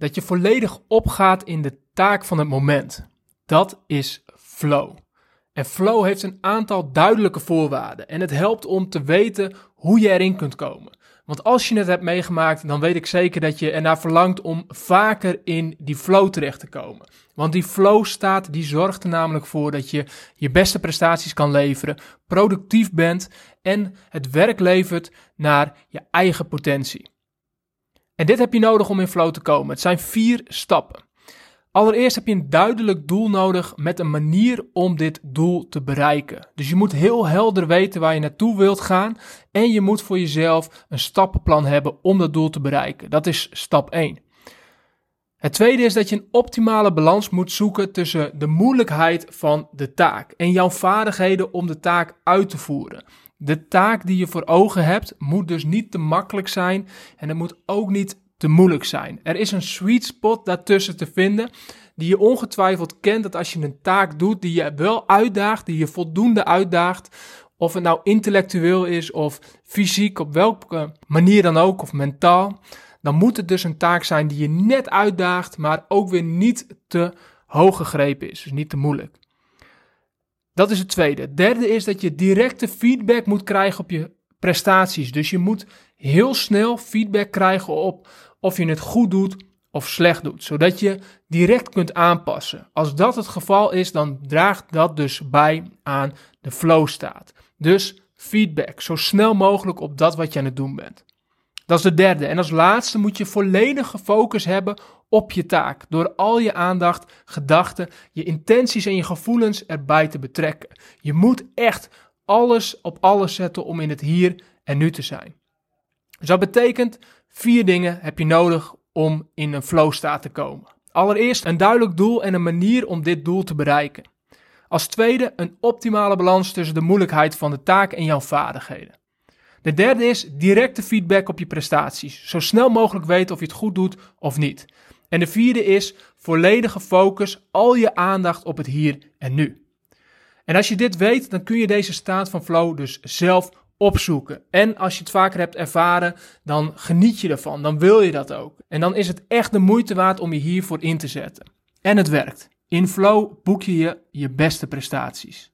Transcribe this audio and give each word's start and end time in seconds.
Dat 0.00 0.14
je 0.14 0.22
volledig 0.22 0.78
opgaat 0.88 1.42
in 1.42 1.62
de 1.62 1.78
taak 1.92 2.24
van 2.24 2.38
het 2.38 2.48
moment. 2.48 3.08
Dat 3.46 3.82
is 3.86 4.24
flow. 4.36 4.96
En 5.52 5.64
flow 5.64 6.04
heeft 6.04 6.22
een 6.22 6.38
aantal 6.40 6.92
duidelijke 6.92 7.40
voorwaarden 7.40 8.08
en 8.08 8.20
het 8.20 8.30
helpt 8.30 8.66
om 8.66 8.88
te 8.88 9.02
weten 9.02 9.54
hoe 9.74 10.00
je 10.00 10.08
erin 10.08 10.36
kunt 10.36 10.54
komen. 10.54 10.98
Want 11.24 11.44
als 11.44 11.68
je 11.68 11.78
het 11.78 11.86
hebt 11.86 12.02
meegemaakt, 12.02 12.68
dan 12.68 12.80
weet 12.80 12.96
ik 12.96 13.06
zeker 13.06 13.40
dat 13.40 13.58
je 13.58 13.70
ernaar 13.70 13.98
verlangt 13.98 14.40
om 14.40 14.64
vaker 14.68 15.40
in 15.44 15.76
die 15.78 15.96
flow 15.96 16.30
terecht 16.30 16.60
te 16.60 16.68
komen. 16.68 17.08
Want 17.34 17.52
die 17.52 17.64
flow 17.64 18.04
staat, 18.04 18.52
die 18.52 18.64
zorgt 18.64 19.04
er 19.04 19.10
namelijk 19.10 19.46
voor 19.46 19.70
dat 19.70 19.90
je 19.90 20.04
je 20.34 20.50
beste 20.50 20.78
prestaties 20.78 21.34
kan 21.34 21.50
leveren, 21.50 21.98
productief 22.26 22.92
bent 22.92 23.28
en 23.62 23.94
het 24.08 24.30
werk 24.30 24.60
levert 24.60 25.12
naar 25.36 25.76
je 25.88 26.00
eigen 26.10 26.48
potentie. 26.48 27.10
En 28.20 28.26
dit 28.26 28.38
heb 28.38 28.52
je 28.52 28.58
nodig 28.58 28.88
om 28.88 29.00
in 29.00 29.08
flow 29.08 29.30
te 29.30 29.40
komen. 29.40 29.70
Het 29.70 29.80
zijn 29.80 29.98
vier 29.98 30.40
stappen. 30.44 31.02
Allereerst 31.70 32.14
heb 32.14 32.26
je 32.26 32.32
een 32.32 32.50
duidelijk 32.50 33.08
doel 33.08 33.28
nodig 33.28 33.72
met 33.76 33.98
een 33.98 34.10
manier 34.10 34.64
om 34.72 34.96
dit 34.96 35.20
doel 35.22 35.68
te 35.68 35.82
bereiken. 35.82 36.48
Dus 36.54 36.68
je 36.68 36.74
moet 36.74 36.92
heel 36.92 37.26
helder 37.26 37.66
weten 37.66 38.00
waar 38.00 38.14
je 38.14 38.20
naartoe 38.20 38.56
wilt 38.56 38.80
gaan 38.80 39.16
en 39.50 39.70
je 39.70 39.80
moet 39.80 40.02
voor 40.02 40.18
jezelf 40.18 40.86
een 40.88 40.98
stappenplan 40.98 41.64
hebben 41.64 42.04
om 42.04 42.18
dat 42.18 42.32
doel 42.32 42.50
te 42.50 42.60
bereiken. 42.60 43.10
Dat 43.10 43.26
is 43.26 43.48
stap 43.52 43.90
1. 43.90 44.18
Het 45.36 45.52
tweede 45.52 45.82
is 45.82 45.94
dat 45.94 46.08
je 46.08 46.16
een 46.16 46.28
optimale 46.30 46.92
balans 46.92 47.30
moet 47.30 47.52
zoeken 47.52 47.92
tussen 47.92 48.38
de 48.38 48.46
moeilijkheid 48.46 49.26
van 49.28 49.68
de 49.72 49.94
taak 49.94 50.32
en 50.32 50.50
jouw 50.50 50.70
vaardigheden 50.70 51.52
om 51.52 51.66
de 51.66 51.80
taak 51.80 52.14
uit 52.24 52.48
te 52.48 52.58
voeren. 52.58 53.04
De 53.42 53.68
taak 53.68 54.06
die 54.06 54.16
je 54.16 54.26
voor 54.26 54.46
ogen 54.46 54.84
hebt 54.84 55.14
moet 55.18 55.48
dus 55.48 55.64
niet 55.64 55.90
te 55.90 55.98
makkelijk 55.98 56.48
zijn 56.48 56.88
en 57.16 57.28
het 57.28 57.36
moet 57.36 57.54
ook 57.66 57.90
niet 57.90 58.18
te 58.36 58.48
moeilijk 58.48 58.84
zijn. 58.84 59.20
Er 59.22 59.36
is 59.36 59.52
een 59.52 59.62
sweet 59.62 60.04
spot 60.04 60.46
daartussen 60.46 60.96
te 60.96 61.06
vinden 61.06 61.50
die 61.94 62.08
je 62.08 62.18
ongetwijfeld 62.18 63.00
kent 63.00 63.22
dat 63.22 63.36
als 63.36 63.52
je 63.52 63.62
een 63.62 63.78
taak 63.82 64.18
doet 64.18 64.42
die 64.42 64.52
je 64.52 64.72
wel 64.76 65.08
uitdaagt, 65.08 65.66
die 65.66 65.78
je 65.78 65.86
voldoende 65.86 66.44
uitdaagt, 66.44 67.16
of 67.56 67.74
het 67.74 67.82
nou 67.82 68.00
intellectueel 68.02 68.84
is 68.84 69.10
of 69.10 69.38
fysiek, 69.64 70.18
op 70.18 70.32
welke 70.32 70.92
manier 71.06 71.42
dan 71.42 71.56
ook, 71.56 71.82
of 71.82 71.92
mentaal, 71.92 72.60
dan 73.02 73.14
moet 73.14 73.36
het 73.36 73.48
dus 73.48 73.64
een 73.64 73.76
taak 73.76 74.04
zijn 74.04 74.28
die 74.28 74.38
je 74.38 74.48
net 74.48 74.90
uitdaagt, 74.90 75.58
maar 75.58 75.84
ook 75.88 76.10
weer 76.10 76.22
niet 76.22 76.66
te 76.88 77.12
hoog 77.46 77.76
gegrepen 77.76 78.30
is, 78.30 78.42
dus 78.42 78.52
niet 78.52 78.70
te 78.70 78.76
moeilijk. 78.76 79.16
Dat 80.54 80.70
is 80.70 80.78
het 80.78 80.88
tweede. 80.88 81.22
Het 81.22 81.36
derde 81.36 81.68
is 81.68 81.84
dat 81.84 82.00
je 82.00 82.14
directe 82.14 82.68
feedback 82.68 83.26
moet 83.26 83.42
krijgen 83.42 83.80
op 83.80 83.90
je 83.90 84.10
prestaties. 84.38 85.12
Dus 85.12 85.30
je 85.30 85.38
moet 85.38 85.66
heel 85.96 86.34
snel 86.34 86.76
feedback 86.76 87.30
krijgen 87.30 87.74
op 87.74 88.08
of 88.40 88.56
je 88.56 88.66
het 88.66 88.80
goed 88.80 89.10
doet 89.10 89.36
of 89.70 89.88
slecht 89.88 90.24
doet, 90.24 90.44
zodat 90.44 90.80
je 90.80 90.98
direct 91.28 91.68
kunt 91.68 91.94
aanpassen. 91.94 92.68
Als 92.72 92.94
dat 92.94 93.16
het 93.16 93.28
geval 93.28 93.72
is, 93.72 93.92
dan 93.92 94.18
draagt 94.26 94.72
dat 94.72 94.96
dus 94.96 95.28
bij 95.28 95.62
aan 95.82 96.12
de 96.40 96.50
flow 96.50 96.86
staat. 96.86 97.32
Dus 97.58 98.02
feedback, 98.14 98.80
zo 98.80 98.96
snel 98.96 99.34
mogelijk 99.34 99.80
op 99.80 99.98
dat 99.98 100.16
wat 100.16 100.32
je 100.32 100.38
aan 100.38 100.44
het 100.44 100.56
doen 100.56 100.74
bent. 100.74 101.04
Dat 101.70 101.78
is 101.78 101.84
de 101.84 101.94
derde. 101.94 102.26
En 102.26 102.38
als 102.38 102.50
laatste 102.50 102.98
moet 102.98 103.16
je 103.16 103.26
volledige 103.26 103.98
focus 103.98 104.44
hebben 104.44 104.80
op 105.08 105.32
je 105.32 105.46
taak. 105.46 105.84
Door 105.88 106.14
al 106.14 106.38
je 106.38 106.54
aandacht, 106.54 107.12
gedachten, 107.24 107.88
je 108.12 108.22
intenties 108.22 108.86
en 108.86 108.96
je 108.96 109.02
gevoelens 109.02 109.66
erbij 109.66 110.08
te 110.08 110.18
betrekken. 110.18 110.68
Je 111.00 111.12
moet 111.12 111.44
echt 111.54 111.88
alles 112.24 112.80
op 112.80 112.98
alles 113.00 113.34
zetten 113.34 113.64
om 113.64 113.80
in 113.80 113.88
het 113.88 114.00
hier 114.00 114.42
en 114.64 114.78
nu 114.78 114.90
te 114.90 115.02
zijn. 115.02 115.34
Dus 116.18 116.28
dat 116.28 116.38
betekent 116.38 116.98
vier 117.28 117.64
dingen 117.64 117.98
heb 118.00 118.18
je 118.18 118.26
nodig 118.26 118.74
om 118.92 119.28
in 119.34 119.52
een 119.52 119.62
flow 119.62 119.92
staat 119.92 120.22
te 120.22 120.30
komen. 120.30 120.68
Allereerst 120.92 121.44
een 121.44 121.56
duidelijk 121.56 121.96
doel 121.96 122.24
en 122.24 122.34
een 122.34 122.42
manier 122.42 122.86
om 122.86 123.02
dit 123.02 123.24
doel 123.24 123.42
te 123.42 123.54
bereiken. 123.54 124.04
Als 124.68 124.86
tweede 124.86 125.32
een 125.36 125.56
optimale 125.60 126.16
balans 126.16 126.52
tussen 126.52 126.74
de 126.74 126.80
moeilijkheid 126.80 127.36
van 127.36 127.50
de 127.50 127.62
taak 127.62 127.92
en 127.92 128.04
jouw 128.04 128.20
vaardigheden. 128.20 128.99
De 129.62 129.74
derde 129.74 130.04
is 130.04 130.28
directe 130.32 130.82
feedback 130.82 131.28
op 131.28 131.38
je 131.38 131.46
prestaties. 131.46 132.28
Zo 132.28 132.40
snel 132.40 132.68
mogelijk 132.68 133.06
weten 133.06 133.34
of 133.34 133.40
je 133.40 133.46
het 133.46 133.54
goed 133.54 133.74
doet 133.74 133.96
of 134.18 134.38
niet. 134.38 134.64
En 135.08 135.20
de 135.20 135.26
vierde 135.26 135.64
is 135.64 135.94
volledige 136.16 136.80
focus, 136.80 137.46
al 137.50 137.74
je 137.74 137.94
aandacht 137.94 138.44
op 138.44 138.56
het 138.56 138.66
hier 138.66 138.98
en 139.18 139.34
nu. 139.34 139.64
En 140.44 140.56
als 140.56 140.68
je 140.68 140.76
dit 140.76 140.96
weet, 140.96 141.30
dan 141.30 141.42
kun 141.42 141.58
je 141.58 141.66
deze 141.66 141.92
staat 141.92 142.30
van 142.30 142.44
flow 142.44 142.76
dus 142.76 143.00
zelf 143.00 143.50
opzoeken. 143.76 144.42
En 144.50 144.76
als 144.76 144.94
je 144.94 145.00
het 145.00 145.10
vaker 145.10 145.38
hebt 145.38 145.56
ervaren, 145.56 146.14
dan 146.44 146.72
geniet 146.74 147.20
je 147.20 147.28
ervan. 147.28 147.62
Dan 147.62 147.78
wil 147.78 148.00
je 148.00 148.10
dat 148.10 148.32
ook. 148.32 148.58
En 148.68 148.80
dan 148.80 148.94
is 148.94 149.08
het 149.08 149.22
echt 149.28 149.52
de 149.52 149.58
moeite 149.58 149.94
waard 149.94 150.20
om 150.20 150.32
je 150.32 150.40
hiervoor 150.40 150.82
in 150.82 150.98
te 150.98 151.06
zetten. 151.06 151.50
En 151.80 151.96
het 151.96 152.08
werkt. 152.08 152.48
In 152.68 152.88
flow 152.88 153.42
boek 153.42 153.62
je 153.62 153.98
je, 154.10 154.30
beste 154.30 154.66
prestaties. 154.66 155.49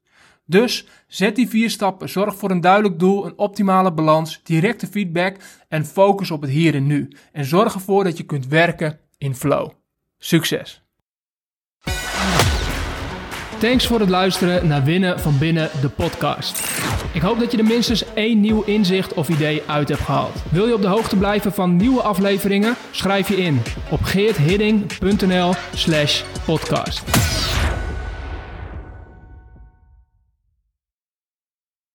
Dus 0.47 0.87
zet 1.07 1.37
die 1.37 1.49
vier 1.49 1.71
stappen. 1.71 2.09
Zorg 2.09 2.37
voor 2.37 2.51
een 2.51 2.61
duidelijk 2.61 2.99
doel, 2.99 3.27
een 3.27 3.39
optimale 3.39 3.93
balans, 3.93 4.41
directe 4.43 4.87
feedback 4.87 5.37
en 5.69 5.87
focus 5.87 6.31
op 6.31 6.41
het 6.41 6.51
hier 6.51 6.75
en 6.75 6.87
nu. 6.87 7.09
En 7.33 7.45
zorg 7.45 7.75
ervoor 7.75 8.05
dat 8.05 8.17
je 8.17 8.25
kunt 8.25 8.47
werken 8.47 8.99
in 9.19 9.35
flow. 9.35 9.71
Succes! 10.19 10.81
Thanks 13.59 13.87
voor 13.87 14.01
het 14.01 14.09
luisteren 14.09 14.67
naar 14.69 14.85
Winnen 14.85 15.21
van 15.21 15.39
Binnen, 15.39 15.71
de 15.81 15.89
podcast. 15.89 16.75
Ik 17.13 17.23
hoop 17.23 17.39
dat 17.39 17.53
je 17.53 17.59
er 17.59 17.65
minstens 17.65 18.15
één 18.15 18.41
nieuw 18.41 18.63
inzicht 18.63 19.15
of 19.15 19.29
idee 19.29 19.63
uit 19.67 19.89
hebt 19.89 20.01
gehaald. 20.01 20.43
Wil 20.51 20.67
je 20.67 20.75
op 20.75 20.83
de 20.83 20.89
hoogte 20.89 21.17
blijven 21.17 21.53
van 21.53 21.77
nieuwe 21.77 22.03
afleveringen? 22.03 22.75
Schrijf 22.91 23.29
je 23.29 23.37
in 23.37 23.63
op 23.91 24.03
geerthidding.nl 24.03 25.55
slash 25.75 26.23
podcast. 26.45 27.03